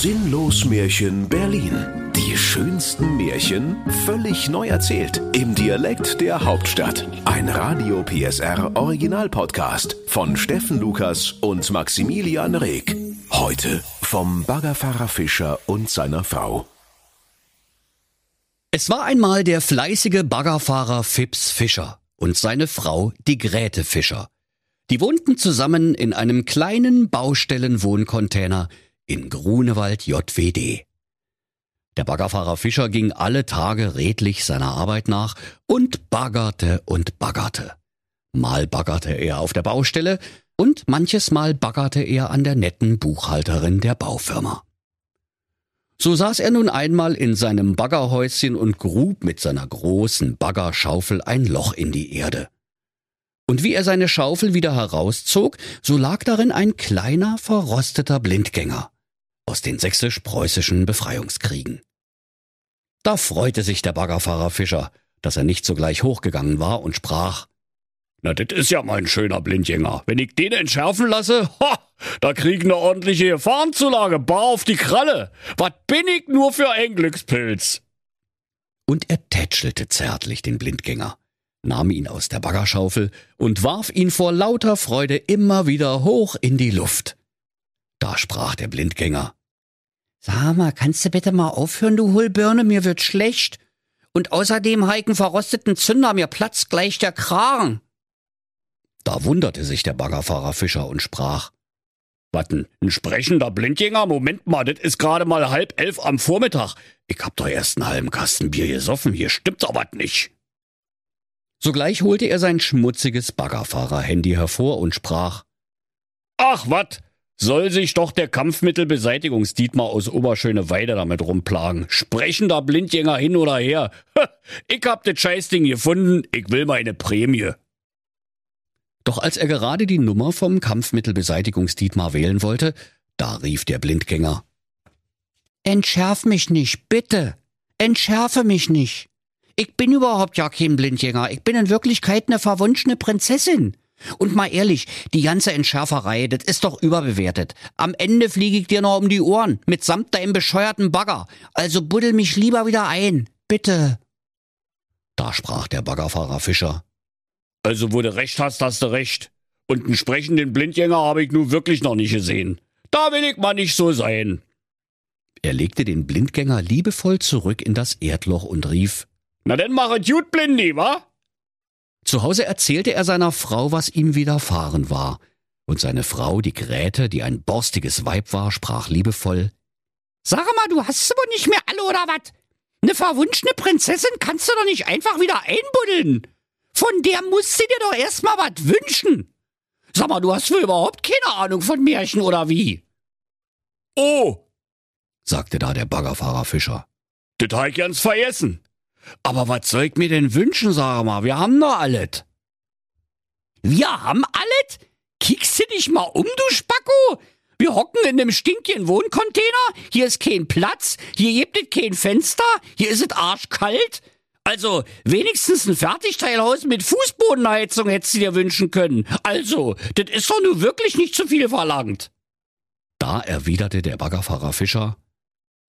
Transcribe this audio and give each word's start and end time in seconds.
Sinnlos 0.00 0.64
Märchen 0.64 1.28
Berlin. 1.28 2.12
Die 2.14 2.36
schönsten 2.36 3.16
Märchen 3.16 3.76
völlig 4.06 4.48
neu 4.48 4.68
erzählt. 4.68 5.20
Im 5.32 5.56
Dialekt 5.56 6.20
der 6.20 6.44
Hauptstadt. 6.44 7.04
Ein 7.24 7.48
Radio 7.48 8.04
PSR 8.04 8.76
Original 8.76 9.28
Podcast 9.28 9.96
von 10.06 10.36
Steffen 10.36 10.78
Lukas 10.78 11.32
und 11.32 11.68
Maximilian 11.72 12.54
Reg. 12.54 12.94
Heute 13.32 13.82
vom 14.00 14.44
Baggerfahrer 14.44 15.08
Fischer 15.08 15.58
und 15.66 15.90
seiner 15.90 16.22
Frau. 16.22 16.68
Es 18.70 18.88
war 18.90 19.02
einmal 19.02 19.42
der 19.42 19.60
fleißige 19.60 20.22
Baggerfahrer 20.24 21.02
Fips 21.02 21.50
Fischer 21.50 21.98
und 22.14 22.36
seine 22.36 22.68
Frau, 22.68 23.12
die 23.26 23.36
Gräte 23.36 23.82
Fischer. 23.82 24.28
Die 24.90 25.00
wohnten 25.00 25.36
zusammen 25.36 25.94
in 25.94 26.12
einem 26.12 26.44
kleinen 26.44 27.10
Baustellenwohncontainer 27.10 28.68
in 29.08 29.30
Grunewald 29.30 30.06
JWD. 30.06 30.84
Der 31.96 32.04
Baggerfahrer 32.04 32.56
Fischer 32.56 32.88
ging 32.88 33.10
alle 33.10 33.44
Tage 33.44 33.96
redlich 33.96 34.44
seiner 34.44 34.72
Arbeit 34.76 35.08
nach 35.08 35.34
und 35.66 36.10
baggerte 36.10 36.82
und 36.84 37.18
baggerte. 37.18 37.72
Mal 38.32 38.68
baggerte 38.68 39.12
er 39.12 39.40
auf 39.40 39.52
der 39.52 39.62
Baustelle 39.62 40.18
und 40.56 40.84
manches 40.86 41.30
Mal 41.30 41.54
baggerte 41.54 42.02
er 42.02 42.30
an 42.30 42.44
der 42.44 42.54
netten 42.54 42.98
Buchhalterin 42.98 43.80
der 43.80 43.94
Baufirma. 43.94 44.62
So 46.00 46.14
saß 46.14 46.38
er 46.38 46.52
nun 46.52 46.68
einmal 46.68 47.14
in 47.14 47.34
seinem 47.34 47.74
Baggerhäuschen 47.74 48.54
und 48.54 48.78
grub 48.78 49.24
mit 49.24 49.40
seiner 49.40 49.66
großen 49.66 50.36
Baggerschaufel 50.36 51.22
ein 51.22 51.46
Loch 51.46 51.72
in 51.72 51.90
die 51.90 52.14
Erde. 52.14 52.48
Und 53.48 53.62
wie 53.62 53.72
er 53.72 53.82
seine 53.82 54.06
Schaufel 54.06 54.54
wieder 54.54 54.76
herauszog, 54.76 55.56
so 55.82 55.96
lag 55.96 56.22
darin 56.22 56.52
ein 56.52 56.76
kleiner, 56.76 57.38
verrosteter 57.38 58.20
Blindgänger 58.20 58.92
aus 59.48 59.62
den 59.62 59.78
sächsisch-preußischen 59.78 60.86
Befreiungskriegen. 60.86 61.80
Da 63.02 63.16
freute 63.16 63.62
sich 63.62 63.80
der 63.80 63.92
Baggerfahrer 63.92 64.50
Fischer, 64.50 64.92
dass 65.22 65.36
er 65.36 65.44
nicht 65.44 65.64
sogleich 65.64 66.02
hochgegangen 66.02 66.60
war 66.60 66.82
und 66.82 66.94
sprach, 66.94 67.46
na, 68.20 68.34
das 68.34 68.56
ist 68.56 68.70
ja 68.70 68.82
mein 68.82 69.06
schöner 69.06 69.40
Blindgänger. 69.40 70.02
Wenn 70.06 70.18
ich 70.18 70.34
den 70.34 70.52
entschärfen 70.52 71.06
lasse, 71.06 71.48
ha, 71.60 71.78
da 72.20 72.34
krieg 72.34 72.60
ich 72.60 72.66
ne 72.66 72.76
ordentliche 72.76 73.30
Gefahrenzulage, 73.30 74.18
bar 74.18 74.42
auf 74.42 74.64
die 74.64 74.76
Kralle. 74.76 75.32
Was 75.56 75.72
bin 75.86 76.06
ich 76.08 76.28
nur 76.28 76.52
für 76.52 76.70
ein 76.70 76.94
Glückspilz? 76.94 77.82
Und 78.86 79.10
er 79.10 79.28
tätschelte 79.30 79.88
zärtlich 79.88 80.42
den 80.42 80.58
Blindgänger, 80.58 81.16
nahm 81.62 81.90
ihn 81.90 82.08
aus 82.08 82.28
der 82.28 82.40
Baggerschaufel 82.40 83.10
und 83.36 83.62
warf 83.62 83.90
ihn 83.90 84.10
vor 84.10 84.32
lauter 84.32 84.76
Freude 84.76 85.16
immer 85.16 85.66
wieder 85.66 86.04
hoch 86.04 86.36
in 86.40 86.58
die 86.58 86.70
Luft. 86.70 87.16
Da 87.98 88.16
sprach 88.18 88.54
der 88.54 88.68
Blindgänger. 88.68 89.34
Sag 90.20 90.56
mal, 90.56 90.72
kannst 90.72 91.04
du 91.04 91.10
bitte 91.10 91.32
mal 91.32 91.48
aufhören, 91.48 91.96
du 91.96 92.12
Hohlbirne, 92.12 92.64
mir 92.64 92.84
wird 92.84 93.00
schlecht. 93.00 93.58
Und 94.12 94.32
außerdem 94.32 94.86
heiken 94.86 95.14
verrosteten 95.14 95.76
Zünder, 95.76 96.14
mir 96.14 96.26
platzt 96.26 96.70
gleich 96.70 96.98
der 96.98 97.12
Kragen. 97.12 97.80
Da 99.04 99.24
wunderte 99.24 99.64
sich 99.64 99.82
der 99.82 99.92
Baggerfahrer 99.92 100.52
Fischer 100.52 100.88
und 100.88 101.00
sprach, 101.00 101.52
Watten, 102.32 102.68
ein 102.82 102.90
sprechender 102.90 103.50
Blindgänger? 103.50 104.06
Moment 104.06 104.46
mal, 104.46 104.64
das 104.64 104.78
ist 104.80 104.98
gerade 104.98 105.24
mal 105.24 105.48
halb 105.48 105.80
elf 105.80 105.98
am 105.98 106.18
Vormittag. 106.18 106.74
Ich 107.06 107.18
hab 107.20 107.34
doch 107.36 107.48
erst 107.48 107.78
einen 107.78 107.88
halben 107.88 108.10
Kasten 108.10 108.50
Bier 108.50 108.66
gesoffen, 108.66 109.14
hier 109.14 109.30
stimmt 109.30 109.62
doch 109.62 109.74
was 109.74 109.86
nicht. 109.92 110.30
Sogleich 111.60 112.02
holte 112.02 112.26
er 112.26 112.38
sein 112.38 112.60
schmutziges 112.60 113.32
Baggerfahrer-Handy 113.32 114.32
hervor 114.32 114.78
und 114.78 114.94
sprach, 114.94 115.44
Ach 116.36 116.68
wat, 116.68 117.00
soll 117.40 117.70
sich 117.70 117.94
doch 117.94 118.10
der 118.10 118.28
Kampfmittelbeseitigungsdietmar 118.28 119.86
aus 119.86 120.08
Oberschöneweide 120.08 120.96
damit 120.96 121.22
rumplagen. 121.22 121.86
Sprechender 121.88 122.60
Blindgänger 122.62 123.16
hin 123.16 123.36
oder 123.36 123.56
her. 123.56 123.90
Ich 124.66 124.84
hab 124.84 125.04
das 125.04 125.20
Scheißding 125.20 125.64
gefunden, 125.64 126.22
ich 126.34 126.50
will 126.50 126.66
meine 126.66 126.94
Prämie. 126.94 127.52
Doch 129.04 129.18
als 129.18 129.36
er 129.36 129.46
gerade 129.46 129.86
die 129.86 129.98
Nummer 129.98 130.32
vom 130.32 130.60
Kampfmittelbeseitigungsdietmar 130.60 132.12
wählen 132.12 132.42
wollte, 132.42 132.74
da 133.16 133.36
rief 133.36 133.64
der 133.64 133.78
Blindgänger. 133.78 134.44
Entschärf 135.62 136.24
mich 136.24 136.50
nicht, 136.50 136.88
bitte. 136.88 137.36
Entschärfe 137.78 138.42
mich 138.42 138.68
nicht. 138.68 139.08
Ich 139.54 139.76
bin 139.76 139.92
überhaupt 139.92 140.36
ja 140.36 140.48
kein 140.48 140.76
Blindgänger. 140.76 141.30
Ich 141.30 141.42
bin 141.42 141.56
in 141.56 141.68
Wirklichkeit 141.68 142.28
eine 142.28 142.38
verwunschene 142.38 142.96
Prinzessin. 142.96 143.76
Und 144.18 144.34
mal 144.34 144.46
ehrlich, 144.46 144.86
die 145.12 145.22
ganze 145.22 145.52
Entschärferei, 145.52 146.26
das 146.26 146.44
ist 146.44 146.64
doch 146.64 146.82
überbewertet. 146.82 147.54
Am 147.76 147.94
Ende 147.94 148.28
fliege 148.28 148.58
ich 148.58 148.66
dir 148.66 148.80
noch 148.80 148.98
um 148.98 149.08
die 149.08 149.20
Ohren, 149.20 149.60
mitsamt 149.66 150.14
deinem 150.14 150.32
bescheuerten 150.32 150.92
Bagger. 150.92 151.26
Also 151.54 151.82
buddel 151.82 152.12
mich 152.12 152.36
lieber 152.36 152.66
wieder 152.66 152.86
ein, 152.86 153.28
bitte. 153.48 153.98
Da 155.16 155.32
sprach 155.32 155.66
der 155.66 155.82
Baggerfahrer 155.82 156.38
Fischer. 156.40 156.84
Also, 157.64 157.92
wo 157.92 158.02
du 158.02 158.14
recht 158.14 158.38
hast, 158.38 158.62
hast 158.62 158.82
du 158.82 158.86
recht. 158.86 159.32
Und 159.66 159.84
einen 159.84 159.96
sprechenden 159.96 160.52
Blindgänger 160.52 160.96
habe 160.96 161.24
ich 161.24 161.32
nun 161.32 161.50
wirklich 161.50 161.82
noch 161.82 161.96
nicht 161.96 162.12
gesehen. 162.12 162.60
Da 162.90 163.12
will 163.12 163.24
ich 163.24 163.36
mal 163.36 163.54
nicht 163.54 163.74
so 163.74 163.92
sein. 163.92 164.40
Er 165.42 165.52
legte 165.52 165.84
den 165.84 166.06
Blindgänger 166.06 166.62
liebevoll 166.62 167.18
zurück 167.18 167.62
in 167.62 167.74
das 167.74 167.94
Erdloch 167.94 168.44
und 168.44 168.70
rief, 168.70 169.06
Na 169.44 169.56
denn 169.56 169.72
mach 169.72 169.90
es 169.90 170.06
gut, 170.06 170.30
Blindi, 170.30 170.74
wa? 170.74 171.04
Zu 172.08 172.22
Hause 172.22 172.46
erzählte 172.46 172.94
er 172.94 173.04
seiner 173.04 173.32
Frau, 173.32 173.70
was 173.70 173.90
ihm 173.90 174.14
widerfahren 174.14 174.88
war. 174.88 175.18
Und 175.66 175.78
seine 175.78 176.02
Frau, 176.02 176.40
die 176.40 176.54
Gräte, 176.54 177.10
die 177.10 177.22
ein 177.22 177.42
borstiges 177.42 178.06
Weib 178.06 178.32
war, 178.32 178.50
sprach 178.50 178.88
liebevoll, 178.88 179.52
Sag 180.26 180.46
mal, 180.56 180.68
du 180.70 180.82
hast 180.86 181.12
aber 181.12 181.28
nicht 181.32 181.48
mehr 181.48 181.60
alle, 181.66 181.82
oder 181.82 182.02
wat? 182.06 182.32
Ne 182.82 182.94
verwunschene 182.94 183.52
Prinzessin 183.54 184.16
kannst 184.20 184.48
du 184.48 184.52
doch 184.56 184.64
nicht 184.64 184.86
einfach 184.86 185.20
wieder 185.20 185.42
einbuddeln. 185.42 186.26
Von 186.72 187.02
der 187.02 187.20
musst 187.24 187.60
du 187.60 187.64
dir 187.64 187.78
doch 187.80 187.94
erstmal 187.94 188.38
was 188.38 188.64
wünschen. 188.64 189.34
Sag 189.94 190.08
mal, 190.08 190.20
du 190.20 190.34
hast 190.34 190.50
wohl 190.50 190.62
überhaupt 190.62 191.02
keine 191.02 191.36
Ahnung 191.36 191.60
von 191.60 191.84
Märchen, 191.84 192.22
oder 192.22 192.48
wie? 192.48 192.86
Oh, 193.96 194.48
sagte 195.24 195.58
da 195.58 195.74
der 195.74 195.84
Baggerfahrer 195.84 196.46
Fischer. 196.46 196.86
Das 197.36 197.58
hab 197.58 197.68
ich 197.68 197.74
ganz 197.74 198.00
vergessen. 198.00 198.64
Aber 199.22 199.48
was 199.48 199.68
soll 199.68 199.84
ich 199.84 199.96
mir 199.96 200.08
denn 200.08 200.34
wünschen, 200.34 200.72
sag 200.72 201.04
mal? 201.04 201.24
Wir 201.24 201.38
haben 201.38 201.60
doch 201.60 201.78
alles. 201.78 202.24
Wir 203.62 204.02
haben 204.02 204.24
alles? 204.32 204.78
Kickst 205.20 205.58
du 205.58 205.64
dich 205.74 205.88
mal 205.88 206.02
um, 206.02 206.24
du 206.24 206.54
Spacko? 206.54 207.20
Wir 207.58 207.74
hocken 207.74 208.08
in 208.08 208.16
dem 208.16 208.30
stinkigen 208.30 208.86
Wohncontainer. 208.86 209.88
Hier 209.92 210.06
ist 210.06 210.20
kein 210.20 210.46
Platz. 210.46 210.96
Hier 211.16 211.32
gibt 211.32 211.58
es 211.60 211.70
kein 211.70 211.92
Fenster. 211.92 212.44
Hier 212.76 212.90
ist 212.90 213.02
es 213.02 213.10
arschkalt. 213.10 214.00
Also, 214.44 214.84
wenigstens 215.04 215.66
ein 215.66 215.76
Fertigteilhaus 215.76 216.64
mit 216.64 216.82
Fußbodenheizung 216.82 217.88
hättest 217.88 218.14
du 218.14 218.18
dir 218.20 218.34
wünschen 218.34 218.70
können. 218.70 219.06
Also, 219.22 219.74
das 219.96 220.08
ist 220.10 220.30
doch 220.30 220.40
nur 220.40 220.60
wirklich 220.62 220.96
nicht 220.96 221.14
zu 221.14 221.26
viel 221.26 221.48
verlangt. 221.48 222.10
Da 222.98 223.20
erwiderte 223.20 223.82
der 223.82 223.96
Baggerfahrer 223.96 224.52
Fischer. 224.52 224.96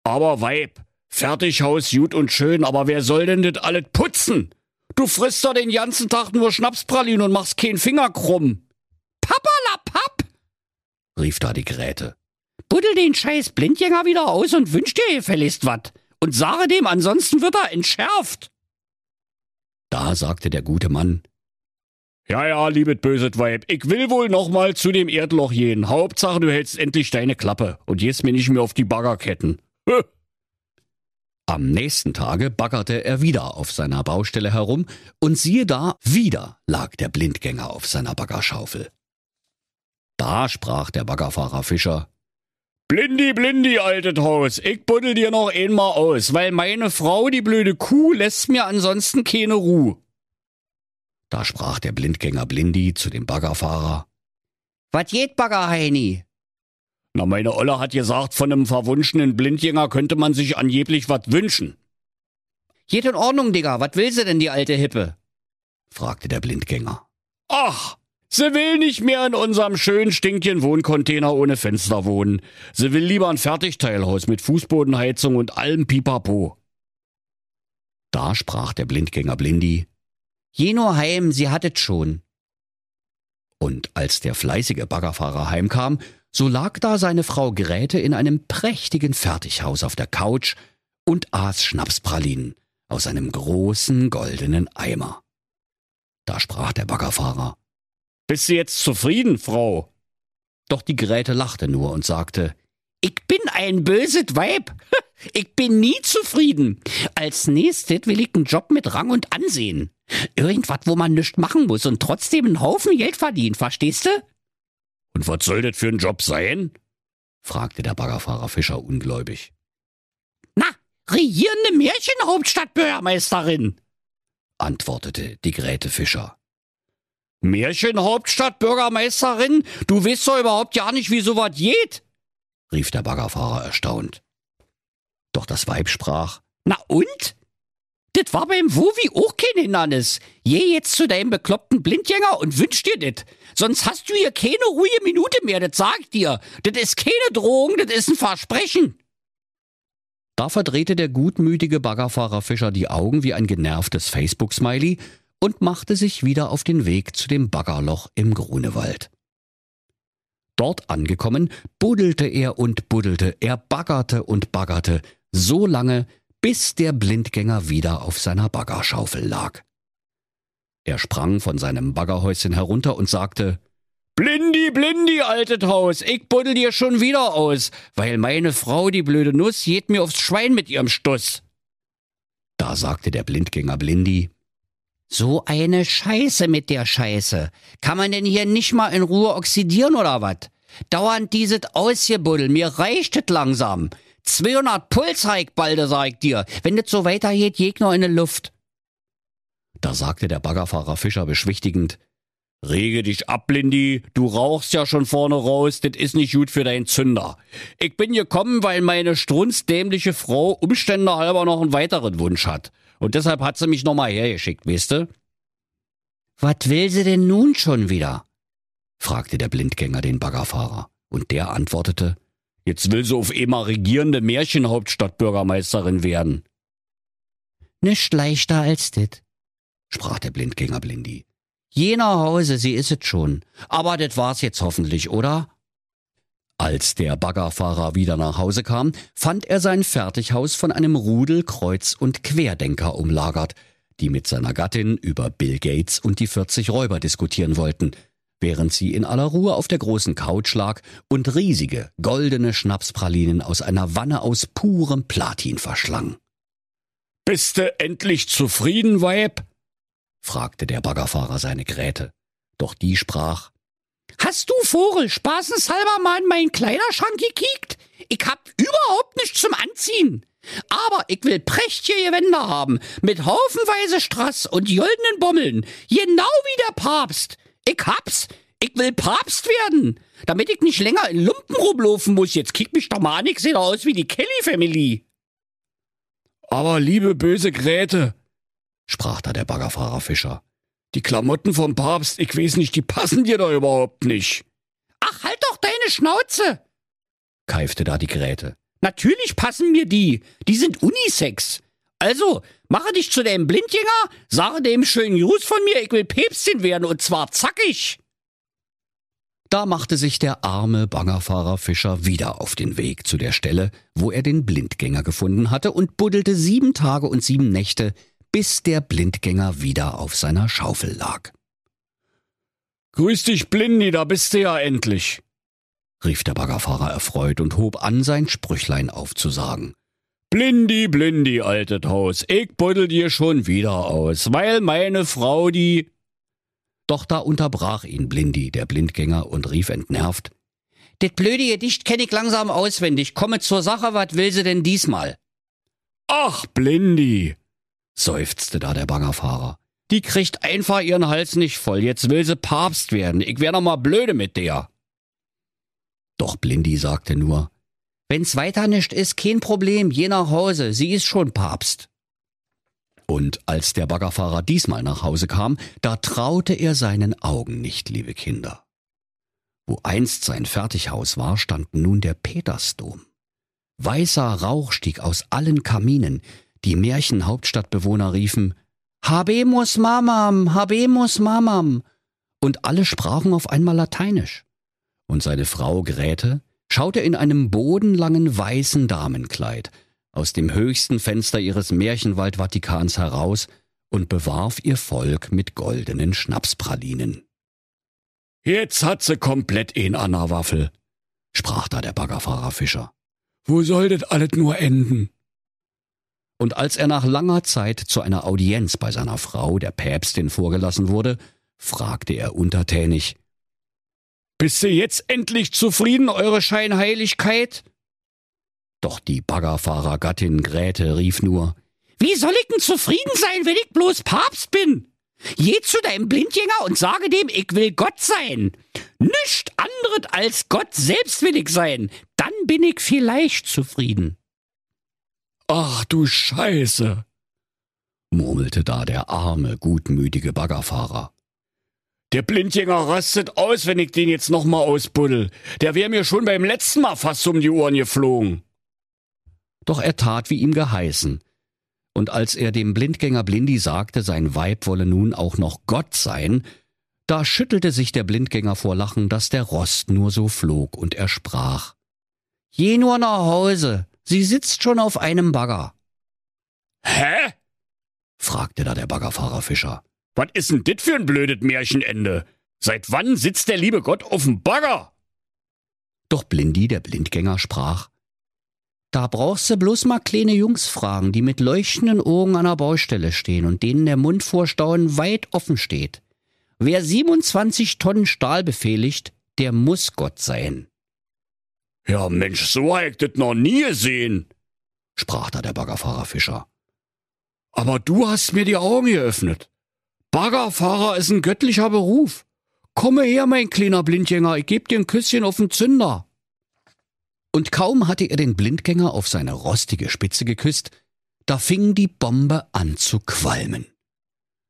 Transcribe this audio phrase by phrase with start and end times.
[0.03, 0.79] Aber Weib,
[1.15, 4.49] Fertighaus gut und schön, aber wer soll denn das alles putzen?
[4.95, 8.67] Du frisst doch den ganzen Tag nur Schnapspralinen und machst keinen Finger krumm.
[9.21, 10.23] Pappalapapp,
[11.19, 12.15] rief da die Gräte.
[12.67, 15.93] Buddel den scheiß Blindgänger wieder aus und wünsch dir gefälligst wat.
[16.19, 18.49] Und sage dem, ansonsten wird er entschärft.
[19.91, 21.21] Da sagte der gute Mann,
[22.27, 25.89] ja, ja, liebet böset Weib, ich will wohl noch mal zu dem Erdloch gehen.
[25.89, 29.61] Hauptsache, du hältst endlich deine Klappe und gehst mir nicht mehr auf die Baggerketten.
[31.45, 34.85] Am nächsten Tage baggerte er wieder auf seiner Baustelle herum
[35.19, 38.89] und siehe da, wieder lag der Blindgänger auf seiner Baggerschaufel.
[40.17, 42.09] Da sprach der Baggerfahrer Fischer,
[42.87, 47.75] Blindi, blindi, altes Haus, ich buddel dir noch einmal aus, weil meine Frau, die blöde
[47.75, 49.97] Kuh, lässt mir ansonsten keine Ruhe.
[51.29, 54.07] Da sprach der Blindgänger Blindi zu dem Baggerfahrer.
[54.91, 56.23] Was geht, Baggerheini?
[57.13, 61.77] Na, meine Olle hat gesagt, von einem verwunschenen Blindgänger könnte man sich angeblich was wünschen.
[62.87, 65.15] Geht in Ordnung, Digga, was will sie denn, die alte Hippe?
[65.89, 67.07] fragte der Blindgänger.
[67.49, 67.97] Ach,
[68.35, 72.41] Sie will nicht mehr in unserem schönen stinkchen Wohncontainer ohne Fenster wohnen.
[72.73, 76.57] Sie will lieber ein Fertigteilhaus mit Fußbodenheizung und allem Pipapo.
[78.09, 79.85] Da sprach der Blindgänger Blindi.
[80.51, 82.23] Jeno heim, sie hattet schon.
[83.59, 85.99] Und als der fleißige Baggerfahrer heimkam,
[86.35, 90.55] so lag da seine Frau Gräte in einem prächtigen Fertighaus auf der Couch
[91.05, 92.55] und aß Schnapspralinen
[92.89, 95.23] aus einem großen goldenen Eimer.
[96.25, 97.57] Da sprach der Baggerfahrer.
[98.27, 99.89] Bist du jetzt zufrieden, Frau?
[100.69, 102.55] Doch die Gräte lachte nur und sagte,
[103.01, 104.73] ich bin ein böses Weib.
[105.31, 106.81] Ich bin nie zufrieden.
[107.15, 109.89] Als nächstes will ich einen Job mit Rang und Ansehen.
[110.35, 114.09] Irgendwas, wo man nichts machen muss und trotzdem einen Haufen Geld verdienen, verstehst du?
[115.13, 116.71] Und was soll das für ein Job sein?
[117.41, 119.53] fragte der Baggerfahrer Fischer ungläubig.
[120.55, 120.65] Na,
[121.09, 123.79] regierende Märchenhauptstadtbürgermeisterin,
[124.57, 126.37] antwortete die Gräte Fischer.
[127.41, 129.63] Märchenhauptstadtbürgermeisterin?
[129.87, 132.03] Du weißt doch überhaupt ja nicht, wie sowas geht,
[132.71, 134.23] rief der Baggerfahrer erstaunt.
[135.33, 137.35] Doch das Weib sprach, na und?
[138.13, 140.19] Das war beim Wowi auch kein Hindernis.
[140.43, 143.25] Geh jetzt zu deinem bekloppten Blindgänger und wünsch dir das.
[143.55, 146.39] Sonst hast du hier keine ruhige Minute mehr, das sag ich dir.
[146.61, 148.99] Das ist keine Drohung, das ist ein Versprechen.
[150.35, 154.97] Da verdrehte der gutmütige Baggerfahrer Fischer die Augen wie ein genervtes Facebook-Smiley
[155.39, 159.11] und machte sich wieder auf den Weg zu dem Baggerloch im Grunewald.
[160.55, 161.49] Dort angekommen,
[161.79, 165.01] buddelte er und buddelte, er baggerte und baggerte,
[165.31, 166.07] so lange,
[166.43, 169.61] bis der Blindgänger wieder auf seiner Baggerschaufel lag.
[170.83, 173.59] Er sprang von seinem Baggerhäuschen herunter und sagte,
[174.15, 179.31] Blindi, blindi, altet Haus, ich buddel dir schon wieder aus, weil meine Frau, die blöde
[179.31, 181.43] Nuss, geht mir aufs Schwein mit ihrem Stuss.
[182.57, 184.29] Da sagte der Blindgänger Blindi,
[185.07, 187.51] so eine Scheiße mit der Scheiße.
[187.79, 190.51] Kann man denn hier nicht mal in Ruhe oxidieren oder wat?
[190.89, 193.91] Dauernd dieses Ausgebuddel, mir reicht es langsam.
[194.23, 196.45] 200 Puls heik balde, sag ich dir.
[196.63, 198.53] Wenn das so weitergeht, Gegner in der Luft.
[199.81, 201.99] Da sagte der Baggerfahrer Fischer beschwichtigend,
[202.63, 206.63] Rege dich ab, Lindy, du rauchst ja schon vorne raus, das ist nicht gut für
[206.63, 207.37] deinen Zünder.
[207.77, 212.71] Ich bin gekommen, weil meine strunzdämliche Frau Umstände halber noch einen weiteren Wunsch hat.
[212.99, 215.07] Und deshalb hat sie mich nochmal hergeschickt, weißt du?
[216.39, 218.25] Was will sie denn nun schon wieder?
[218.97, 220.89] fragte der Blindgänger den Baggerfahrer.
[221.09, 222.15] Und der antwortete,
[222.65, 226.43] Jetzt will sie auf einmal regierende Märchenhauptstadtbürgermeisterin werden.
[227.81, 229.21] Nicht leichter als dit,
[229.89, 231.25] sprach der Blindgänger Blindi.
[231.69, 233.41] Jener Hause, sie is es schon.
[233.67, 235.49] Aber das war's jetzt hoffentlich, oder?
[236.57, 241.95] Als der Baggerfahrer wieder nach Hause kam, fand er sein Fertighaus von einem Rudel Kreuz-
[241.97, 243.55] und Querdenker umlagert,
[243.99, 247.91] die mit seiner Gattin über Bill Gates und die 40 Räuber diskutieren wollten–
[248.43, 253.63] während sie in aller Ruhe auf der großen Couch lag und riesige, goldene Schnapspralinen aus
[253.63, 256.17] einer Wanne aus purem Platin verschlang.
[257.25, 259.43] Bist du endlich zufrieden, Weib?
[260.21, 262.11] fragte der Baggerfahrer seine Gräte.
[262.57, 263.49] Doch die sprach,
[264.19, 267.77] Hast du, Vogel, spaßenshalber mal in meinen Kleiderschrank gekickt?
[268.09, 270.25] Ich hab überhaupt nichts zum Anziehen.
[270.69, 276.73] Aber ich will prächtige Gewänder haben, mit haufenweise Strass und goldenen Bommeln, genau wie der
[276.73, 277.37] Papst.
[277.67, 278.27] Ich hab's.
[278.61, 279.99] Ich will Papst werden.
[280.25, 282.33] Damit ich nicht länger in Lumpen rumlaufen muss.
[282.33, 285.05] Jetzt kick mich doch mal an, ich sehe doch aus wie die Kelly-Family.
[286.47, 288.13] Aber liebe böse Gräte,
[288.85, 290.43] sprach da der Baggerfahrer Fischer.
[290.95, 294.45] Die Klamotten vom Papst, ich weiß nicht, die passen dir doch überhaupt nicht.
[294.99, 296.61] Ach, halt doch deine Schnauze,
[297.47, 298.55] keifte da die Gräte.
[298.81, 300.21] Natürlich passen mir die.
[300.47, 301.62] Die sind Unisex.
[302.03, 306.61] Also, mache dich zu dem Blindgänger, sage dem schönen Gruß von mir, ich will Päpstin
[306.61, 307.97] werden und zwar zackig.
[309.49, 314.11] Da machte sich der arme Bangerfahrer Fischer wieder auf den Weg zu der Stelle, wo
[314.11, 317.93] er den Blindgänger gefunden hatte und buddelte sieben Tage und sieben Nächte,
[318.33, 321.31] bis der Blindgänger wieder auf seiner Schaufel lag.
[322.97, 325.21] Grüß dich, Blindi, da bist du ja endlich,
[326.03, 329.73] rief der Baggerfahrer erfreut und hob an, sein Sprüchlein aufzusagen.
[330.33, 335.91] Blindi, blindi, altet Haus, ich buddel dir schon wieder aus, weil meine Frau die...
[336.87, 340.31] Doch da unterbrach ihn Blindi, der Blindgänger, und rief entnervt.
[341.03, 343.13] Det blöde Gedicht kenn ich langsam auswendig.
[343.13, 345.17] Komme zur Sache, was will sie denn diesmal?
[346.07, 347.35] Ach, Blindi,
[347.93, 349.59] seufzte da der Baggerfahrer.
[349.91, 351.83] Die kriegt einfach ihren Hals nicht voll.
[351.83, 353.21] Jetzt will sie Papst werden.
[353.21, 354.67] Ich wär noch mal blöde mit der.
[356.17, 357.51] Doch Blindi sagte nur,
[358.13, 361.89] Wenn's weiter nicht ist, kein Problem, je nach Hause, sie ist schon Papst.
[363.07, 368.13] Und als der Baggerfahrer diesmal nach Hause kam, da traute er seinen Augen nicht, liebe
[368.13, 368.67] Kinder.
[369.65, 373.01] Wo einst sein Fertighaus war, stand nun der Petersdom.
[373.79, 376.21] Weißer Rauch stieg aus allen Kaminen,
[376.65, 378.53] die Märchenhauptstadtbewohner riefen
[379.03, 381.81] Habemus Mamam, Habemus Mamam,
[382.43, 384.45] und alle sprachen auf einmal Lateinisch.
[385.07, 386.41] Und seine Frau Grete
[386.73, 389.69] schaute in einem bodenlangen weißen Damenkleid
[390.11, 393.47] aus dem höchsten Fenster ihres Märchenwald-Vatikans heraus
[393.89, 397.27] und bewarf ihr Volk mit goldenen Schnapspralinen.
[398.43, 400.71] Jetzt hat sie komplett in Anna Waffel,
[401.31, 402.91] sprach da der Baggerfahrer Fischer.
[403.45, 405.11] Wo soll das alles nur enden?
[406.39, 410.87] Und als er nach langer Zeit zu einer Audienz bei seiner Frau, der Päpstin, vorgelassen
[410.87, 411.17] wurde,
[411.55, 413.15] fragte er untertänig
[414.43, 417.63] Bist du jetzt endlich zufrieden, eure Scheinheiligkeit?
[418.81, 421.55] Doch die Baggerfahrergattin Gräte rief nur
[421.97, 424.91] Wie soll ich denn zufrieden sein, wenn ich bloß Papst bin?
[425.37, 428.51] Geh zu deinem Blindgänger und sage dem, ich will Gott sein.
[428.99, 431.89] Nicht anderes als Gott selbst will ich sein.
[432.17, 434.17] Dann bin ich vielleicht zufrieden.
[435.47, 437.05] Ach du Scheiße,
[438.11, 441.12] murmelte da der arme, gutmütige Baggerfahrer.
[442.13, 445.31] Der Blindgänger rastet aus, wenn ich den jetzt nochmal ausbuddel.
[445.61, 448.43] Der wär mir schon beim letzten Mal fast um die Ohren geflogen.
[449.65, 451.23] Doch er tat, wie ihm geheißen.
[451.95, 456.43] Und als er dem Blindgänger Blindi sagte, sein Weib wolle nun auch noch Gott sein,
[457.07, 461.07] da schüttelte sich der Blindgänger vor Lachen, dass der Rost nur so flog, und er
[461.07, 461.73] sprach
[462.51, 465.73] Geh nur nach Hause, sie sitzt schon auf einem Bagger.
[466.85, 467.33] Hä?
[468.19, 469.83] fragte da der Baggerfahrer Fischer.
[470.15, 472.25] Was ist denn dit für ein blödes Märchenende?
[472.59, 474.93] Seit wann sitzt der liebe Gott auf'm Bagger?
[476.09, 477.89] Doch Blindi, der Blindgänger, sprach
[478.93, 483.11] da brauchst du bloß mal kleine Jungs fragen, die mit leuchtenden Augen an der Baustelle
[483.11, 486.03] stehen und denen der Mund vor Staunen weit offen steht.
[486.59, 490.67] Wer 27 Tonnen Stahl befehligt, der muss Gott sein.
[491.87, 494.27] Ja, Mensch, so hab ich das noch nie gesehen,
[494.95, 496.47] sprach da der Baggerfahrer Fischer.
[497.51, 499.49] Aber du hast mir die Augen geöffnet.
[500.13, 502.23] Baggerfahrer ist ein göttlicher Beruf.
[502.75, 506.05] Komme her, mein kleiner Blindgänger, ich geb dir ein Küsschen auf den Zünder.
[507.31, 510.69] Und kaum hatte er den Blindgänger auf seine rostige Spitze geküsst,
[511.25, 513.65] da fing die Bombe an zu qualmen.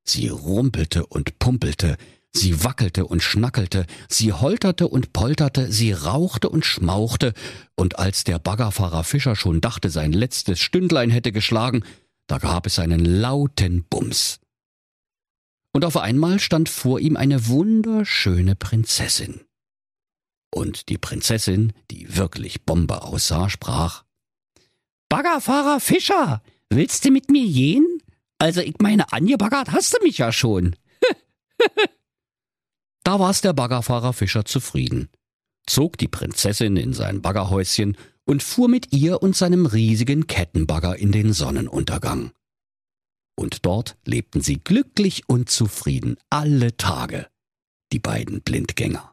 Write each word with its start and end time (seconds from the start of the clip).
Sie 0.04 0.28
rumpelte 0.28 1.06
und 1.06 1.40
pumpelte, 1.40 1.96
sie 2.34 2.66
wackelte 2.66 3.06
und 3.06 3.24
schnackelte, 3.24 3.86
sie 4.10 4.34
holterte 4.34 4.90
und 4.90 5.14
polterte, 5.14 5.72
sie 5.72 5.94
rauchte 5.94 6.50
und 6.50 6.66
schmauchte, 6.66 7.34
und 7.76 8.00
als 8.00 8.26
der 8.26 8.38
Baggerfahrer 8.38 9.06
Fischer 9.06 9.38
schon 9.38 9.62
dachte, 9.62 9.90
sein 9.90 10.12
letztes 10.12 10.60
Stündlein 10.60 11.10
hätte 11.10 11.32
geschlagen, 11.32 11.86
da 12.28 12.38
gab 12.38 12.66
es 12.66 12.80
einen 12.80 13.06
lauten 13.06 13.86
Bums. 13.90 14.42
Und 15.74 15.86
auf 15.86 15.98
einmal 15.98 16.40
stand 16.40 16.70
vor 16.70 17.00
ihm 17.00 17.18
eine 17.18 17.48
wunderschöne 17.48 18.56
Prinzessin. 18.56 19.42
Und 20.52 20.90
die 20.90 21.00
Prinzessin, 21.00 21.74
die 21.90 22.16
wirklich 22.16 22.64
Bombe 22.64 23.02
aussah, 23.02 23.50
sprach 23.50 24.04
Baggerfahrer 25.10 25.80
Fischer, 25.80 26.44
willst 26.70 27.06
du 27.06 27.12
mit 27.12 27.30
mir 27.30 27.46
gehen? 27.46 27.86
Also 28.38 28.62
ich 28.62 28.76
meine, 28.80 29.12
angebaggert 29.12 29.72
hast 29.72 29.94
du 29.94 30.04
mich 30.04 30.20
ja 30.20 30.32
schon. 30.32 30.76
da 33.04 33.20
war's 33.20 33.42
der 33.42 33.54
Baggerfahrer 33.54 34.14
Fischer 34.14 34.46
zufrieden, 34.46 35.10
zog 35.66 35.98
die 35.98 36.08
Prinzessin 36.08 36.78
in 36.78 36.94
sein 36.94 37.22
Baggerhäuschen 37.22 37.98
und 38.26 38.44
fuhr 38.44 38.70
mit 38.70 38.94
ihr 38.94 39.24
und 39.24 39.36
seinem 39.36 39.66
riesigen 39.66 40.28
Kettenbagger 40.28 40.98
in 40.98 41.12
den 41.12 41.34
Sonnenuntergang. 41.34 42.32
Und 43.36 43.66
dort 43.66 43.98
lebten 44.06 44.42
sie 44.42 44.60
glücklich 44.60 45.24
und 45.28 45.50
zufrieden 45.50 46.18
alle 46.30 46.78
Tage, 46.78 47.28
die 47.92 48.00
beiden 48.00 48.42
Blindgänger. 48.42 49.13